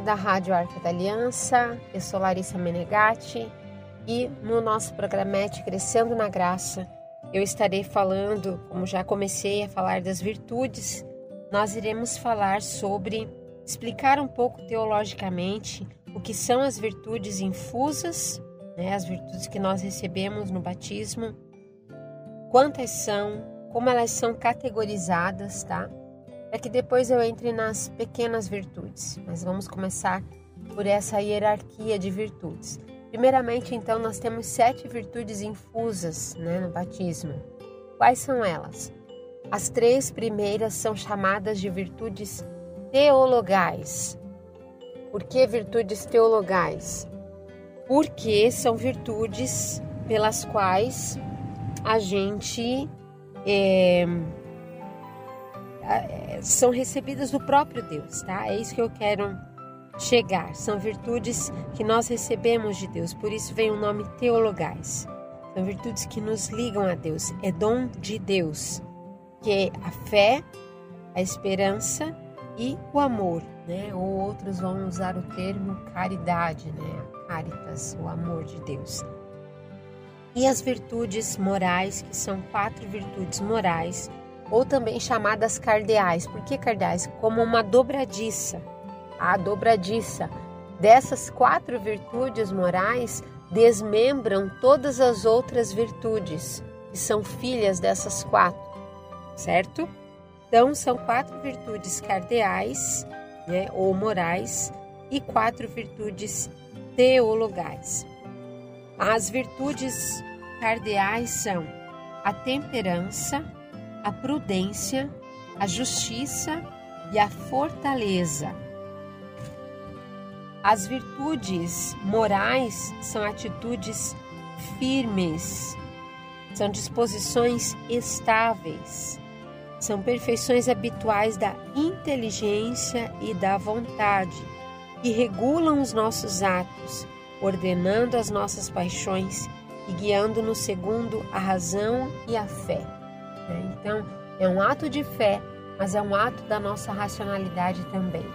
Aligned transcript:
da 0.00 0.14
Rádio 0.14 0.54
Arca 0.54 0.80
da 0.80 0.88
Aliança, 0.88 1.78
eu 1.92 2.00
sou 2.00 2.18
Larissa 2.18 2.56
Menegatti 2.56 3.50
e 4.06 4.28
no 4.42 4.60
nosso 4.60 4.94
programete 4.94 5.62
Crescendo 5.62 6.14
na 6.16 6.28
Graça 6.28 6.88
eu 7.32 7.42
estarei 7.42 7.84
falando, 7.84 8.58
como 8.68 8.86
já 8.86 9.04
comecei 9.04 9.62
a 9.62 9.68
falar 9.68 10.00
das 10.00 10.20
virtudes, 10.20 11.04
nós 11.52 11.76
iremos 11.76 12.16
falar 12.16 12.62
sobre, 12.62 13.28
explicar 13.64 14.18
um 14.18 14.26
pouco 14.26 14.62
teologicamente 14.66 15.86
o 16.14 16.20
que 16.20 16.32
são 16.32 16.60
as 16.60 16.78
virtudes 16.78 17.40
infusas, 17.40 18.42
né, 18.76 18.94
as 18.94 19.04
virtudes 19.04 19.46
que 19.46 19.58
nós 19.58 19.82
recebemos 19.82 20.50
no 20.50 20.60
batismo, 20.60 21.36
quantas 22.50 22.90
são, 22.90 23.44
como 23.70 23.88
elas 23.88 24.10
são 24.10 24.34
categorizadas, 24.34 25.62
tá? 25.62 25.88
Para 26.50 26.58
que 26.58 26.68
depois 26.68 27.10
eu 27.10 27.22
entre 27.22 27.52
nas 27.52 27.88
pequenas 27.90 28.48
virtudes. 28.48 29.18
Mas 29.24 29.44
vamos 29.44 29.68
começar 29.68 30.22
por 30.74 30.84
essa 30.84 31.20
hierarquia 31.20 31.98
de 31.98 32.10
virtudes. 32.10 32.80
Primeiramente, 33.10 33.74
então, 33.74 33.98
nós 33.98 34.18
temos 34.18 34.46
sete 34.46 34.86
virtudes 34.88 35.40
infusas 35.40 36.34
né, 36.34 36.60
no 36.60 36.70
batismo. 36.70 37.34
Quais 37.96 38.18
são 38.18 38.44
elas? 38.44 38.92
As 39.50 39.68
três 39.68 40.10
primeiras 40.10 40.74
são 40.74 40.94
chamadas 40.94 41.60
de 41.60 41.68
virtudes 41.70 42.44
teologais. 42.90 44.18
Por 45.10 45.24
que 45.24 45.46
virtudes 45.46 46.04
teologais? 46.04 47.08
Porque 47.86 48.50
são 48.50 48.76
virtudes 48.76 49.82
pelas 50.06 50.44
quais 50.44 51.18
a 51.84 51.98
gente 51.98 52.88
é, 53.44 54.04
são 56.42 56.70
recebidas 56.70 57.30
do 57.30 57.40
próprio 57.40 57.82
Deus, 57.82 58.22
tá? 58.22 58.46
É 58.46 58.56
isso 58.56 58.74
que 58.74 58.80
eu 58.80 58.90
quero 58.90 59.36
chegar. 59.98 60.54
São 60.54 60.78
virtudes 60.78 61.52
que 61.74 61.84
nós 61.84 62.08
recebemos 62.08 62.76
de 62.76 62.86
Deus, 62.88 63.12
por 63.14 63.32
isso 63.32 63.54
vem 63.54 63.70
o 63.70 63.76
nome 63.76 64.04
teologais. 64.18 65.06
São 65.54 65.64
virtudes 65.64 66.06
que 66.06 66.20
nos 66.20 66.48
ligam 66.48 66.84
a 66.84 66.94
Deus, 66.94 67.32
é 67.42 67.50
dom 67.50 67.88
de 67.98 68.18
Deus, 68.18 68.82
que 69.42 69.50
é 69.50 69.70
a 69.82 69.90
fé, 69.90 70.42
a 71.14 71.20
esperança 71.20 72.16
e 72.56 72.78
o 72.92 73.00
amor, 73.00 73.42
né? 73.66 73.92
Ou 73.94 74.20
outros 74.20 74.60
vão 74.60 74.86
usar 74.86 75.16
o 75.16 75.22
termo 75.34 75.74
caridade, 75.92 76.70
né? 76.72 77.02
Caritas, 77.26 77.96
o 78.00 78.08
amor 78.08 78.44
de 78.44 78.60
Deus 78.62 79.04
e 80.34 80.46
as 80.46 80.60
virtudes 80.60 81.36
morais, 81.36 82.02
que 82.02 82.16
são 82.16 82.40
quatro 82.52 82.86
virtudes 82.88 83.40
morais, 83.40 84.10
ou 84.50 84.64
também 84.64 84.98
chamadas 84.98 85.58
cardeais. 85.58 86.26
Por 86.26 86.42
que 86.42 86.58
cardeais? 86.58 87.08
Como 87.20 87.42
uma 87.42 87.62
dobradiça. 87.62 88.60
A 89.18 89.36
dobradiça 89.36 90.28
dessas 90.80 91.28
quatro 91.30 91.78
virtudes 91.78 92.50
morais 92.50 93.22
desmembram 93.50 94.50
todas 94.60 95.00
as 95.00 95.24
outras 95.24 95.72
virtudes, 95.72 96.62
que 96.90 96.98
são 96.98 97.22
filhas 97.22 97.80
dessas 97.80 98.24
quatro, 98.24 98.60
certo? 99.36 99.88
Então, 100.48 100.74
são 100.74 100.96
quatro 100.96 101.38
virtudes 101.40 102.00
cardeais, 102.00 103.06
né, 103.46 103.68
ou 103.72 103.92
morais, 103.94 104.72
e 105.10 105.20
quatro 105.20 105.68
virtudes 105.68 106.48
teologais. 106.96 108.06
As 108.98 109.28
virtudes 109.28 110.22
cardeais 110.60 111.30
são 111.30 111.66
a 112.24 112.32
temperança, 112.32 113.44
a 114.04 114.12
prudência, 114.12 115.10
a 115.58 115.66
justiça 115.66 116.62
e 117.12 117.18
a 117.18 117.28
fortaleza. 117.28 118.54
As 120.62 120.86
virtudes 120.86 121.96
morais 122.04 122.92
são 123.02 123.24
atitudes 123.24 124.14
firmes, 124.78 125.76
são 126.54 126.68
disposições 126.68 127.76
estáveis, 127.88 129.18
são 129.78 130.02
perfeições 130.02 130.68
habituais 130.68 131.36
da 131.36 131.54
inteligência 131.74 133.12
e 133.22 133.32
da 133.32 133.56
vontade, 133.56 134.44
que 135.02 135.10
regulam 135.10 135.80
os 135.80 135.94
nossos 135.94 136.42
atos 136.42 137.06
ordenando 137.40 138.16
as 138.16 138.30
nossas 138.30 138.68
paixões 138.68 139.48
e 139.88 139.92
guiando-nos 139.92 140.58
segundo 140.58 141.24
a 141.32 141.38
razão 141.38 142.10
e 142.28 142.36
a 142.36 142.46
fé. 142.46 142.99
Então, 143.80 144.04
é 144.38 144.48
um 144.48 144.60
ato 144.60 144.88
de 144.88 145.02
fé, 145.02 145.40
mas 145.78 145.94
é 145.94 146.02
um 146.02 146.14
ato 146.14 146.42
da 146.44 146.60
nossa 146.60 146.92
racionalidade 146.92 147.84
também. 147.86 148.26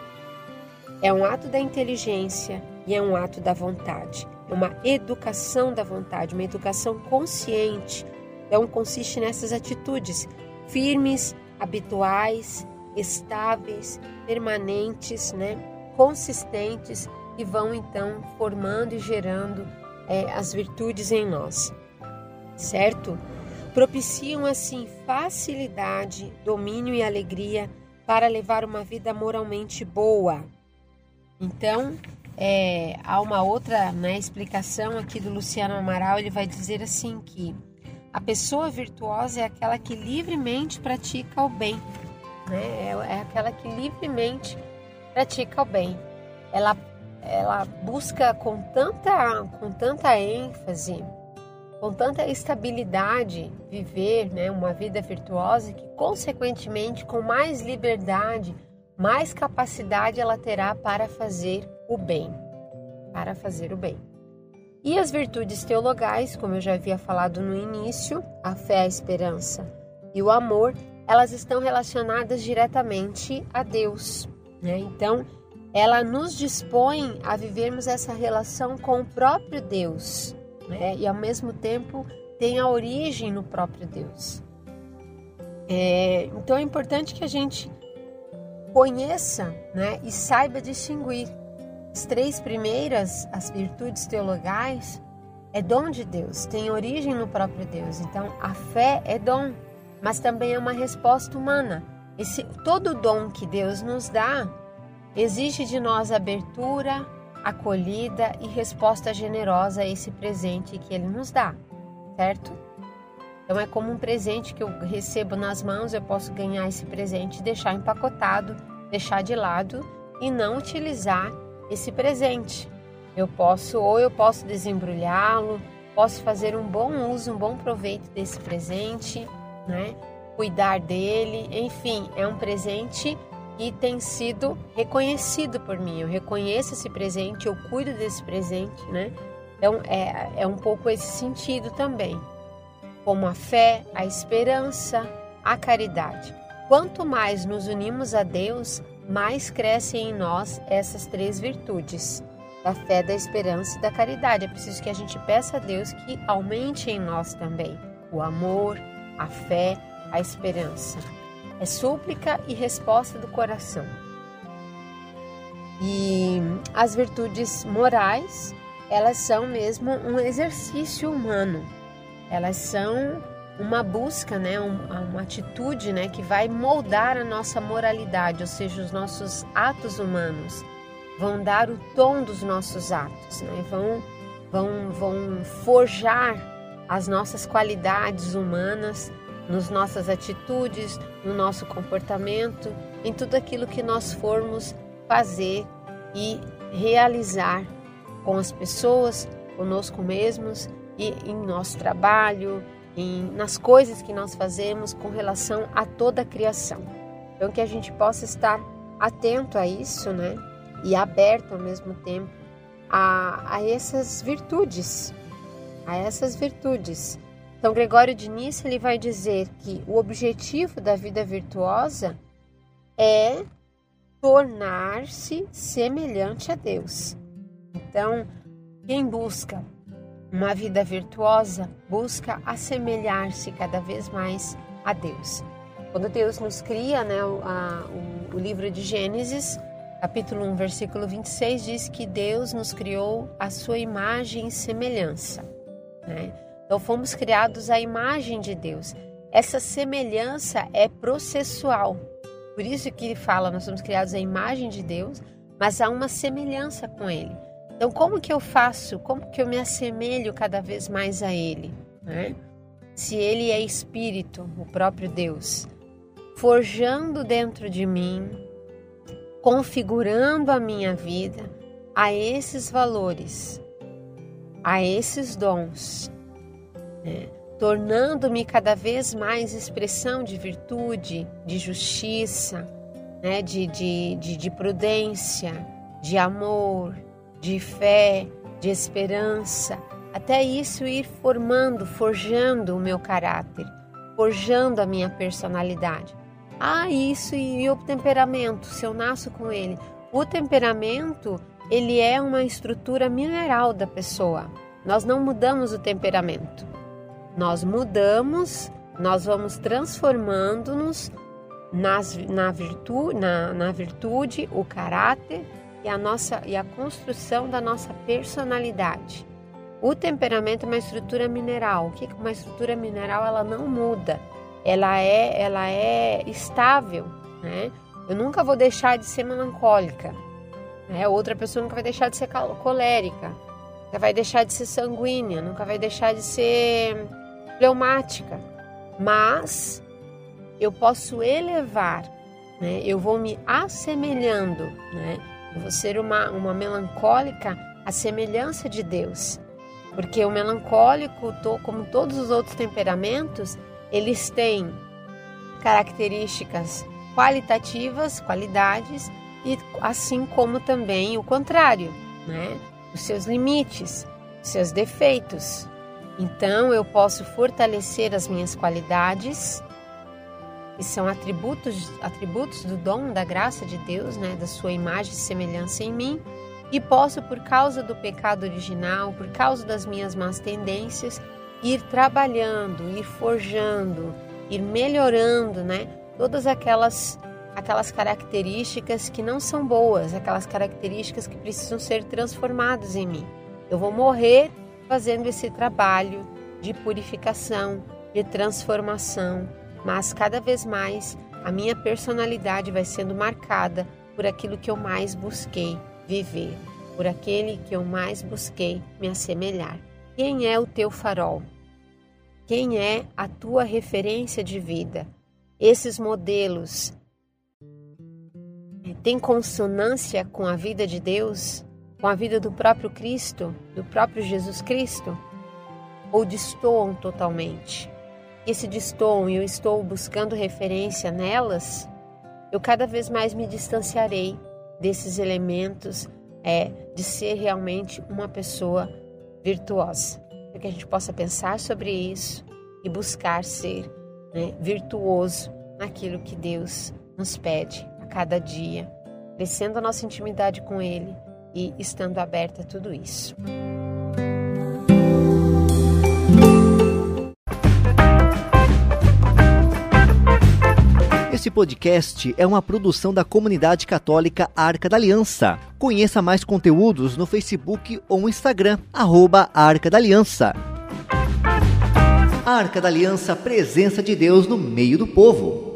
É 1.02 1.14
um 1.14 1.24
ato 1.24 1.48
da 1.48 1.60
inteligência 1.60 2.62
e 2.88 2.96
é 2.96 3.02
um 3.02 3.16
ato 3.16 3.40
da 3.40 3.54
vontade. 3.54 4.28
É 4.50 4.54
uma 4.54 4.76
educação 4.84 5.74
da 5.74 5.84
vontade, 5.84 6.34
uma 6.34 6.44
educação 6.44 7.00
consciente. 7.00 8.06
Então, 8.48 8.68
consiste 8.68 9.20
nessas 9.20 9.52
atitudes 9.52 10.28
firmes, 10.68 11.36
habituais, 11.60 12.68
estáveis, 12.96 14.00
permanentes, 14.26 15.32
né? 15.34 15.58
consistentes 15.96 17.10
e 17.38 17.44
vão 17.44 17.74
então 17.74 18.22
formando 18.38 18.94
e 18.94 19.00
gerando 19.00 19.68
é, 20.08 20.32
as 20.32 20.54
virtudes 20.54 21.12
em 21.12 21.26
nós, 21.26 21.74
certo? 22.56 23.18
Propiciam 23.76 24.46
assim 24.46 24.88
facilidade, 25.06 26.34
domínio 26.46 26.96
e 26.96 27.04
alegria 27.04 27.70
para 28.08 28.26
levar 28.28 28.64
uma 28.64 28.86
vida 28.86 29.14
moralmente 29.14 29.84
boa. 29.84 30.46
Então, 31.42 31.98
é, 32.38 32.98
há 33.04 33.20
uma 33.20 33.44
outra 33.44 33.92
né, 33.92 34.18
explicação 34.18 34.98
aqui 34.98 35.20
do 35.20 35.30
Luciano 35.30 35.76
Amaral, 35.76 36.18
ele 36.18 36.30
vai 36.30 36.48
dizer 36.48 36.82
assim 36.82 37.20
que 37.20 37.54
a 38.14 38.22
pessoa 38.22 38.70
virtuosa 38.70 39.42
é 39.42 39.44
aquela 39.44 39.78
que 39.78 39.94
livremente 39.94 40.80
pratica 40.80 41.44
o 41.44 41.50
bem, 41.50 41.76
né? 42.50 42.92
é, 42.92 43.16
é 43.18 43.22
aquela 43.22 43.52
que 43.52 43.68
livremente 43.68 44.58
pratica 45.14 45.62
o 45.62 45.66
bem. 45.66 46.00
Ela 46.54 46.78
ela 47.22 47.66
busca 47.66 48.34
com 48.36 48.62
tanta, 48.72 49.44
com 49.60 49.72
tanta 49.72 50.18
ênfase, 50.18 51.04
com 51.86 51.94
tanta 51.94 52.26
estabilidade 52.26 53.54
viver 53.70 54.34
né, 54.34 54.50
uma 54.50 54.74
vida 54.74 55.00
virtuosa 55.04 55.72
que, 55.72 55.88
consequentemente, 55.90 57.06
com 57.06 57.22
mais 57.22 57.62
liberdade, 57.62 58.56
mais 58.98 59.36
capacidade 59.36 60.20
ela 60.20 60.36
terá 60.36 60.74
para 60.74 61.08
fazer 61.08 61.64
o 61.88 61.96
bem. 61.96 62.34
Para 63.14 63.36
fazer 63.36 63.72
o 63.72 63.78
bem. 63.78 64.00
E 64.84 64.98
as 64.98 65.12
virtudes 65.12 65.64
teologais, 65.64 66.36
como 66.36 66.56
eu 66.56 66.62
já 66.62 66.74
havia 66.74 66.98
falado 66.98 67.40
no 67.40 67.56
início, 67.56 68.24
a 68.44 68.56
fé, 68.56 68.80
a 68.80 68.88
esperança 68.88 69.72
e 70.12 70.24
o 70.24 70.32
amor, 70.32 70.74
elas 71.08 71.32
estão 71.32 71.62
relacionadas 71.62 72.42
diretamente 72.42 73.46
a 73.54 73.62
Deus. 73.62 74.28
Né? 74.60 74.80
Então, 74.80 75.24
ela 75.72 76.04
nos 76.04 76.36
dispõe 76.36 77.20
a 77.24 77.38
vivermos 77.38 77.86
essa 77.86 78.12
relação 78.12 78.76
com 78.76 79.02
o 79.02 79.06
próprio 79.06 79.62
Deus, 79.62 80.36
né? 80.68 80.96
E 80.96 81.08
ao 81.08 81.14
mesmo 81.14 81.54
tempo 81.54 82.06
tem 82.40 82.60
a 82.60 82.68
origem 82.68 83.32
no 83.32 83.44
próprio 83.44 83.88
Deus. 83.88 84.44
É, 85.68 86.26
então 86.38 86.58
é 86.58 86.62
importante 86.62 87.14
que 87.16 87.24
a 87.24 87.28
gente 87.28 87.72
conheça, 88.74 89.56
né? 89.74 90.00
E 90.04 90.12
saiba 90.12 90.62
distinguir 90.62 91.28
as 91.92 92.06
três 92.06 92.40
primeiras, 92.40 93.28
as 93.32 93.50
virtudes 93.50 94.06
teologais, 94.06 95.02
é 95.54 95.62
dom 95.62 95.90
de 95.90 96.04
Deus, 96.04 96.46
tem 96.46 96.70
origem 96.70 97.16
no 97.16 97.28
próprio 97.28 97.66
Deus. 97.66 98.02
Então 98.02 98.34
a 98.42 98.54
fé 98.54 99.02
é 99.06 99.18
dom, 99.18 99.54
mas 100.02 100.20
também 100.20 100.54
é 100.54 100.60
uma 100.60 100.74
resposta 100.74 101.38
humana. 101.38 101.84
Esse 102.18 102.44
todo 102.64 102.94
dom 102.94 103.30
que 103.30 103.46
Deus 103.46 103.82
nos 103.82 104.10
dá 104.10 104.48
Exige 105.16 105.64
de 105.64 105.80
nós 105.80 106.12
abertura, 106.12 107.08
acolhida 107.46 108.32
e 108.42 108.48
resposta 108.48 109.14
generosa 109.14 109.84
a 109.84 109.88
esse 109.88 110.10
presente 110.10 110.80
que 110.80 110.96
ele 110.96 111.06
nos 111.06 111.30
dá, 111.30 111.54
certo? 112.18 112.52
Então 113.44 113.60
é 113.60 113.68
como 113.68 113.92
um 113.92 114.00
presente 114.00 114.56
que 114.56 114.64
eu 114.64 114.80
recebo 114.80 115.36
nas 115.36 115.62
mãos, 115.62 115.94
eu 115.94 116.02
posso 116.02 116.34
ganhar 116.34 116.68
esse 116.68 116.84
presente, 116.88 117.44
deixar 117.44 117.76
empacotado, 117.76 118.56
deixar 118.90 119.22
de 119.22 119.36
lado 119.36 119.88
e 120.20 120.32
não 120.32 120.58
utilizar 120.58 121.32
esse 121.70 121.92
presente. 121.92 122.68
Eu 123.16 123.28
posso 123.28 123.80
ou 123.80 124.00
eu 124.00 124.10
posso 124.10 124.44
desembrulhá-lo, 124.48 125.62
posso 125.94 126.24
fazer 126.24 126.56
um 126.56 126.64
bom 126.64 127.12
uso, 127.12 127.32
um 127.32 127.38
bom 127.38 127.56
proveito 127.56 128.10
desse 128.10 128.40
presente, 128.40 129.28
né? 129.68 129.96
Cuidar 130.36 130.80
dele, 130.80 131.48
enfim, 131.52 132.10
é 132.18 132.28
um 132.28 132.38
presente 132.38 133.16
e 133.58 133.72
tem 133.72 134.00
sido 134.00 134.58
reconhecido 134.76 135.60
por 135.60 135.80
mim. 135.80 136.02
Eu 136.02 136.08
reconheço 136.08 136.74
esse 136.74 136.90
presente, 136.90 137.48
eu 137.48 137.56
cuido 137.70 137.94
desse 137.94 138.24
presente, 138.24 138.84
né? 138.92 139.12
Então 139.58 139.82
é, 139.86 140.30
é 140.38 140.48
um 140.48 140.56
pouco 140.56 140.90
esse 140.90 141.18
sentido 141.18 141.72
também, 141.72 142.20
como 143.04 143.26
a 143.26 143.34
fé, 143.34 143.84
a 143.94 144.06
esperança, 144.06 145.08
a 145.44 145.58
caridade. 145.58 146.34
Quanto 146.68 147.06
mais 147.06 147.46
nos 147.46 147.68
unimos 147.68 148.14
a 148.14 148.24
Deus, 148.24 148.82
mais 149.08 149.50
crescem 149.50 150.10
em 150.10 150.14
nós 150.14 150.62
essas 150.68 151.06
três 151.06 151.40
virtudes: 151.40 152.24
da 152.64 152.74
fé, 152.74 153.04
da 153.04 153.14
esperança 153.14 153.78
e 153.78 153.82
da 153.82 153.92
caridade. 153.92 154.46
É 154.46 154.48
preciso 154.48 154.82
que 154.82 154.90
a 154.90 154.94
gente 154.94 155.18
peça 155.20 155.58
a 155.58 155.60
Deus 155.60 155.94
que 155.94 156.20
aumente 156.28 156.90
em 156.90 157.00
nós 157.00 157.34
também 157.36 157.78
o 158.12 158.22
amor, 158.22 158.78
a 159.18 159.28
fé, 159.28 159.78
a 160.12 160.20
esperança. 160.20 160.98
É 161.60 161.66
súplica 161.66 162.40
e 162.48 162.54
resposta 162.54 163.18
do 163.18 163.28
coração. 163.28 163.86
E 165.82 166.40
as 166.74 166.96
virtudes 166.96 167.66
morais, 167.66 168.54
elas 168.90 169.18
são 169.18 169.48
mesmo 169.48 169.92
um 169.92 170.20
exercício 170.20 171.12
humano. 171.12 171.66
Elas 172.30 172.56
são 172.56 173.22
uma 173.60 173.84
busca, 173.84 174.38
né, 174.38 174.60
uma 174.60 175.22
atitude, 175.22 175.94
né, 175.94 176.10
que 176.10 176.22
vai 176.22 176.48
moldar 176.48 177.18
a 177.18 177.24
nossa 177.24 177.62
moralidade, 177.62 178.42
ou 178.42 178.48
seja, 178.48 178.82
os 178.82 178.92
nossos 178.92 179.46
atos 179.56 180.00
humanos, 180.00 180.64
vão 181.20 181.42
dar 181.42 181.70
o 181.70 181.78
tom 181.96 182.24
dos 182.24 182.44
nossos 182.44 182.92
atos, 182.92 183.42
né, 183.42 183.64
vão, 183.70 184.04
vão, 184.52 184.90
vão 184.92 185.46
forjar 185.64 186.36
as 186.90 187.08
nossas 187.08 187.46
qualidades 187.46 188.36
humanas, 188.36 189.12
nas 189.50 189.70
nossas 189.70 190.10
atitudes, 190.10 191.00
no 191.24 191.34
nosso 191.34 191.66
comportamento, 191.66 192.74
em 193.04 193.14
tudo 193.14 193.36
aquilo 193.36 193.68
que 193.68 193.84
nós 193.84 194.14
formos 194.14 194.76
fazer 195.08 195.66
e 196.14 196.40
realizar 196.72 197.64
com 198.24 198.38
as 198.38 198.52
pessoas, 198.52 199.28
conosco 199.56 200.02
mesmos 200.02 200.68
e 200.98 201.10
em 201.30 201.36
nosso 201.36 201.78
trabalho, 201.78 202.64
em, 202.98 203.30
nas 203.32 203.58
coisas 203.58 204.02
que 204.02 204.14
nós 204.14 204.36
fazemos 204.36 204.94
com 204.94 205.10
relação 205.10 205.68
a 205.76 205.86
toda 205.86 206.22
a 206.22 206.26
criação. 206.26 206.82
Então 207.36 207.52
que 207.52 207.62
a 207.62 207.66
gente 207.66 207.92
possa 207.92 208.26
estar 208.26 208.60
atento 209.00 209.58
a 209.58 209.68
isso, 209.68 210.12
né? 210.12 210.36
E 210.84 210.96
aberto 210.96 211.54
ao 211.54 211.60
mesmo 211.60 211.94
tempo 211.96 212.30
a, 212.90 213.56
a 213.56 213.68
essas 213.68 214.22
virtudes, 214.22 215.14
a 215.86 215.98
essas 215.98 216.36
virtudes. 216.36 217.20
Então 217.58 217.74
Gregório 217.74 218.14
de 218.14 218.30
Nice 218.30 218.66
ele 218.68 218.78
vai 218.78 218.98
dizer 218.98 219.48
que 219.60 219.84
o 219.88 219.98
objetivo 219.98 220.80
da 220.80 220.96
vida 220.96 221.26
virtuosa 221.26 222.18
é 222.98 223.44
tornar-se 224.22 225.48
semelhante 225.52 226.52
a 226.52 226.56
Deus. 226.56 227.16
Então, 227.74 228.26
quem 228.88 229.06
busca 229.06 229.64
uma 230.32 230.54
vida 230.54 230.84
virtuosa 230.84 231.70
busca 231.90 232.42
assemelhar-se 232.46 233.52
cada 233.52 233.80
vez 233.80 234.10
mais 234.10 234.58
a 234.84 234.94
Deus. 234.94 235.44
Quando 235.92 236.10
Deus 236.10 236.40
nos 236.40 236.62
cria, 236.62 237.04
né, 237.04 237.24
o, 237.24 237.42
a, 237.44 237.86
o, 238.32 238.36
o 238.36 238.40
livro 238.40 238.70
de 238.70 238.82
Gênesis, 238.82 239.58
capítulo 240.02 240.44
1, 240.46 240.56
versículo 240.56 241.08
26, 241.08 241.64
diz 241.64 241.90
que 241.90 242.06
Deus 242.06 242.52
nos 242.52 242.74
criou 242.74 243.30
a 243.40 243.50
sua 243.50 243.78
imagem 243.78 244.48
e 244.48 244.52
semelhança. 244.52 245.42
Né? 246.08 246.34
Então 246.66 246.80
fomos 246.80 247.14
criados 247.14 247.70
à 247.70 247.80
imagem 247.80 248.40
de 248.40 248.56
Deus. 248.56 248.96
Essa 249.32 249.60
semelhança 249.60 250.68
é 250.74 250.88
processual. 250.88 251.98
Por 252.56 252.66
isso 252.66 252.92
que 252.92 253.06
ele 253.06 253.16
fala, 253.16 253.52
nós 253.52 253.64
somos 253.64 253.82
criados 253.82 254.14
à 254.14 254.20
imagem 254.20 254.70
de 254.70 254.82
Deus, 254.82 255.22
mas 255.60 255.82
há 255.82 255.90
uma 255.90 256.08
semelhança 256.08 256.88
com 256.88 257.10
Ele. 257.10 257.36
Então, 257.76 257.92
como 257.92 258.22
que 258.22 258.32
eu 258.32 258.40
faço? 258.40 258.98
Como 259.00 259.30
que 259.32 259.42
eu 259.42 259.48
me 259.48 259.58
assemelho 259.58 260.34
cada 260.34 260.62
vez 260.62 260.88
mais 260.88 261.22
a 261.22 261.34
Ele? 261.34 261.74
Né? 262.02 262.34
Se 262.96 263.16
Ele 263.16 263.52
é 263.52 263.60
Espírito, 263.60 264.50
o 264.58 264.66
próprio 264.66 265.10
Deus, 265.10 265.68
forjando 266.38 267.24
dentro 267.24 267.70
de 267.70 267.86
mim, 267.86 268.30
configurando 269.42 270.52
a 270.52 270.60
minha 270.60 270.96
vida 270.96 271.44
a 271.94 272.14
esses 272.14 272.72
valores, 272.72 273.62
a 274.64 274.82
esses 274.82 275.36
dons, 275.36 276.10
né? 277.06 277.28
tornando-me 277.60 278.44
cada 278.44 278.76
vez 278.76 279.14
mais 279.14 279.54
expressão 279.54 280.24
de 280.24 280.38
virtude, 280.38 281.28
de 281.46 281.58
justiça, 281.58 282.68
né? 283.22 283.42
de, 283.42 283.68
de, 283.68 284.16
de, 284.16 284.36
de 284.36 284.50
prudência, 284.50 285.54
de 286.02 286.18
amor, 286.18 286.96
de 287.40 287.60
fé, 287.60 288.28
de 288.60 288.70
esperança, 288.70 289.78
até 290.14 290.42
isso 290.42 290.86
ir 290.86 291.06
formando, 291.22 291.86
forjando 291.86 292.76
o 292.76 292.80
meu 292.80 292.98
caráter, 292.98 293.66
forjando 294.16 294.82
a 294.82 294.86
minha 294.86 295.10
personalidade. 295.10 296.16
Ah, 296.60 296.90
isso 296.90 297.36
e 297.36 297.70
o 297.70 297.76
temperamento, 297.76 298.66
se 298.66 298.86
eu 298.86 298.94
nasço 298.94 299.30
com 299.30 299.52
ele. 299.52 299.78
O 300.12 300.26
temperamento, 300.26 301.40
ele 301.70 302.00
é 302.00 302.22
uma 302.22 302.44
estrutura 302.44 303.10
mineral 303.10 303.74
da 303.74 303.86
pessoa. 303.86 304.50
Nós 304.86 305.04
não 305.04 305.20
mudamos 305.20 305.74
o 305.74 305.80
temperamento. 305.80 306.66
Nós 307.38 307.64
mudamos, 307.64 308.72
nós 308.98 309.26
vamos 309.26 309.58
transformando-nos 309.58 311.12
na, 311.74 312.52
virtude, 312.52 313.20
na, 313.20 313.54
na 313.54 313.72
virtude, 313.72 314.48
o 314.52 314.64
caráter 314.64 315.46
e 315.84 315.90
a 315.90 315.98
nossa 315.98 316.42
e 316.46 316.56
a 316.56 316.64
construção 316.64 317.50
da 317.50 317.60
nossa 317.60 317.94
personalidade. 318.06 319.28
O 319.82 319.94
temperamento 319.94 320.64
é 320.64 320.68
uma 320.68 320.78
estrutura 320.78 321.28
mineral. 321.28 321.88
O 321.88 321.92
que 321.92 322.06
uma 322.14 322.32
estrutura 322.32 322.76
mineral? 322.76 323.26
Ela 323.26 323.44
não 323.44 323.68
muda. 323.68 324.20
Ela 324.64 325.00
é 325.00 325.42
ela 325.42 325.70
é 325.70 326.24
estável, 326.28 327.06
né? 327.44 327.72
Eu 328.08 328.16
nunca 328.16 328.44
vou 328.44 328.56
deixar 328.56 328.98
de 328.98 329.06
ser 329.06 329.24
melancólica. 329.24 330.16
Né? 330.88 331.08
Outra 331.08 331.36
pessoa 331.36 331.64
nunca 331.64 331.76
vai 331.76 331.84
deixar 331.84 332.10
de 332.10 332.18
ser 332.18 332.30
colérica. 332.64 333.30
Nunca 333.86 334.00
vai 334.00 334.14
deixar 334.14 334.44
de 334.44 334.54
ser 334.54 334.66
sanguínea, 334.66 335.42
nunca 335.42 335.66
vai 335.66 335.78
deixar 335.78 336.14
de 336.14 336.22
ser 336.22 337.08
fleumática. 337.58 338.40
Mas 339.00 339.84
eu 340.60 340.72
posso 340.72 341.22
elevar, 341.22 342.04
né? 342.62 342.82
Eu 342.84 343.00
vou 343.00 343.20
me 343.20 343.38
assemelhando, 343.46 344.64
né? 344.94 345.18
Eu 345.56 345.62
vou 345.62 345.72
ser 345.72 346.00
uma, 346.00 346.30
uma 346.32 346.54
melancólica 346.54 347.58
à 347.86 347.92
semelhança 347.92 348.70
de 348.70 348.84
Deus. 348.84 349.40
Porque 349.94 350.24
o 350.26 350.32
melancólico, 350.32 351.34
como 351.64 351.86
todos 351.86 352.18
os 352.18 352.30
outros 352.30 352.56
temperamentos, 352.56 353.58
eles 353.92 354.30
têm 354.30 354.74
características 355.62 356.86
qualitativas, 357.16 358.20
qualidades, 358.20 359.10
e 359.46 359.58
assim 359.82 360.26
como 360.26 360.60
também 360.60 361.18
o 361.18 361.24
contrário, 361.24 361.92
né? 362.28 362.60
Os 362.94 363.02
seus 363.02 363.26
limites, 363.26 364.06
os 364.44 364.50
seus 364.50 364.72
defeitos. 364.72 365.68
Então 366.18 366.74
eu 366.74 366.86
posso 366.86 367.26
fortalecer 367.26 368.14
as 368.14 368.28
minhas 368.28 368.56
qualidades 368.56 369.62
que 370.78 370.84
são 370.84 371.08
atributos, 371.08 371.92
atributos 372.02 372.66
do 372.66 372.78
dom 372.78 373.12
da 373.12 373.24
graça 373.24 373.66
de 373.66 373.78
Deus, 373.80 374.18
né, 374.18 374.36
da 374.40 374.48
sua 374.48 374.72
imagem 374.72 375.14
e 375.14 375.16
semelhança 375.16 375.84
em 375.84 375.94
mim, 375.94 376.22
e 376.72 376.80
posso, 376.82 377.22
por 377.22 377.40
causa 377.42 377.82
do 377.82 377.96
pecado 377.96 378.44
original, 378.44 379.14
por 379.14 379.28
causa 379.30 379.66
das 379.66 379.86
minhas 379.86 380.16
más 380.16 380.40
tendências, 380.40 381.22
ir 381.64 381.82
trabalhando, 381.84 382.90
ir 382.98 383.04
forjando, 383.04 384.14
ir 384.50 384.62
melhorando, 384.62 385.64
né, 385.64 385.88
todas 386.18 386.46
aquelas 386.46 387.20
aquelas 387.56 387.90
características 387.90 389.08
que 389.08 389.24
não 389.24 389.40
são 389.40 389.66
boas, 389.66 390.14
aquelas 390.14 390.46
características 390.46 391.26
que 391.26 391.38
precisam 391.38 391.80
ser 391.80 392.04
transformadas 392.04 392.98
em 392.98 393.08
mim. 393.08 393.26
Eu 393.70 393.78
vou 393.80 393.94
morrer 393.94 394.52
fazendo 394.88 395.28
esse 395.28 395.50
trabalho 395.50 396.26
de 396.62 396.74
purificação, 396.74 397.84
de 398.14 398.24
transformação, 398.24 399.48
mas 399.84 400.14
cada 400.14 400.40
vez 400.40 400.66
mais 400.66 401.18
a 401.44 401.52
minha 401.52 401.76
personalidade 401.76 402.72
vai 402.72 402.86
sendo 402.86 403.14
marcada 403.14 403.88
por 404.16 404.26
aquilo 404.26 404.58
que 404.58 404.72
eu 404.72 404.76
mais 404.76 405.14
busquei 405.14 405.78
viver, 406.08 406.54
por 406.96 407.06
aquele 407.06 407.58
que 407.58 407.76
eu 407.76 407.84
mais 407.84 408.22
busquei 408.22 408.82
me 409.00 409.08
assemelhar. 409.08 409.78
Quem 410.16 410.48
é 410.48 410.58
o 410.60 410.66
teu 410.66 410.90
farol? 410.90 411.44
Quem 412.48 412.78
é 412.78 413.06
a 413.18 413.28
tua 413.28 413.64
referência 413.64 414.44
de 414.44 414.60
vida? 414.60 415.08
Esses 415.60 416.00
modelos 416.00 416.94
têm 419.06 419.20
consonância 419.20 420.26
com 420.26 420.48
a 420.48 420.56
vida 420.56 420.88
de 420.88 421.00
Deus, 421.00 421.64
com 422.06 422.10
a 422.10 422.14
vida 422.14 422.40
do 422.40 422.52
próprio 422.52 422.88
Cristo, 422.88 423.56
do 423.74 423.84
próprio 423.84 424.22
Jesus 424.22 424.62
Cristo? 424.62 425.18
Ou 426.12 426.24
destoam 426.24 426.94
totalmente? 426.94 427.92
esse 428.46 428.68
distom 428.68 429.28
e 429.28 429.38
eu 429.38 429.42
estou 429.42 429.84
buscando 429.84 430.36
referência 430.36 431.10
nelas, 431.10 431.90
eu 432.52 432.60
cada 432.60 432.86
vez 432.86 433.10
mais 433.10 433.34
me 433.34 433.48
distanciarei 433.48 434.38
desses 434.80 435.18
elementos 435.18 436.08
é, 436.44 436.72
de 436.94 437.02
ser 437.02 437.40
realmente 437.40 438.04
uma 438.08 438.28
pessoa 438.28 438.88
virtuosa. 439.44 440.20
Para 440.52 440.60
que 440.60 440.68
a 440.68 440.72
gente 440.72 440.86
possa 440.86 441.12
pensar 441.12 441.60
sobre 441.60 441.90
isso 441.90 442.46
e 442.84 442.90
buscar 442.90 443.44
ser 443.44 443.92
né, 444.32 444.54
virtuoso 444.60 445.52
naquilo 445.80 446.20
que 446.20 446.36
Deus 446.36 446.94
nos 447.18 447.36
pede 447.36 447.84
a 448.00 448.06
cada 448.06 448.38
dia 448.38 448.88
crescendo 449.36 449.78
a 449.78 449.82
nossa 449.82 450.06
intimidade 450.06 450.62
com 450.62 450.80
Ele 450.80 451.16
e 451.56 451.74
estando 451.80 452.18
aberta 452.20 452.62
a 452.62 452.66
tudo 452.66 452.94
isso. 452.94 453.34
Esse 461.32 461.52
podcast 461.52 462.34
é 462.38 462.46
uma 462.46 462.62
produção 462.62 463.14
da 463.14 463.24
comunidade 463.24 463.86
católica 463.86 464.50
Arca 464.56 464.90
da 464.90 464.98
Aliança. 464.98 465.60
Conheça 465.78 466.22
mais 466.22 466.44
conteúdos 466.44 467.16
no 467.16 467.26
Facebook 467.26 468.02
ou 468.10 468.28
Instagram, 468.28 468.80
arroba 468.92 469.50
Arca 469.54 469.90
da 469.90 469.98
Aliança. 469.98 470.54
Arca 472.46 472.82
da 472.82 472.88
Aliança, 472.88 473.36
presença 473.36 474.02
de 474.02 474.16
Deus 474.16 474.48
no 474.48 474.58
meio 474.58 474.98
do 474.98 475.08
povo. 475.08 475.75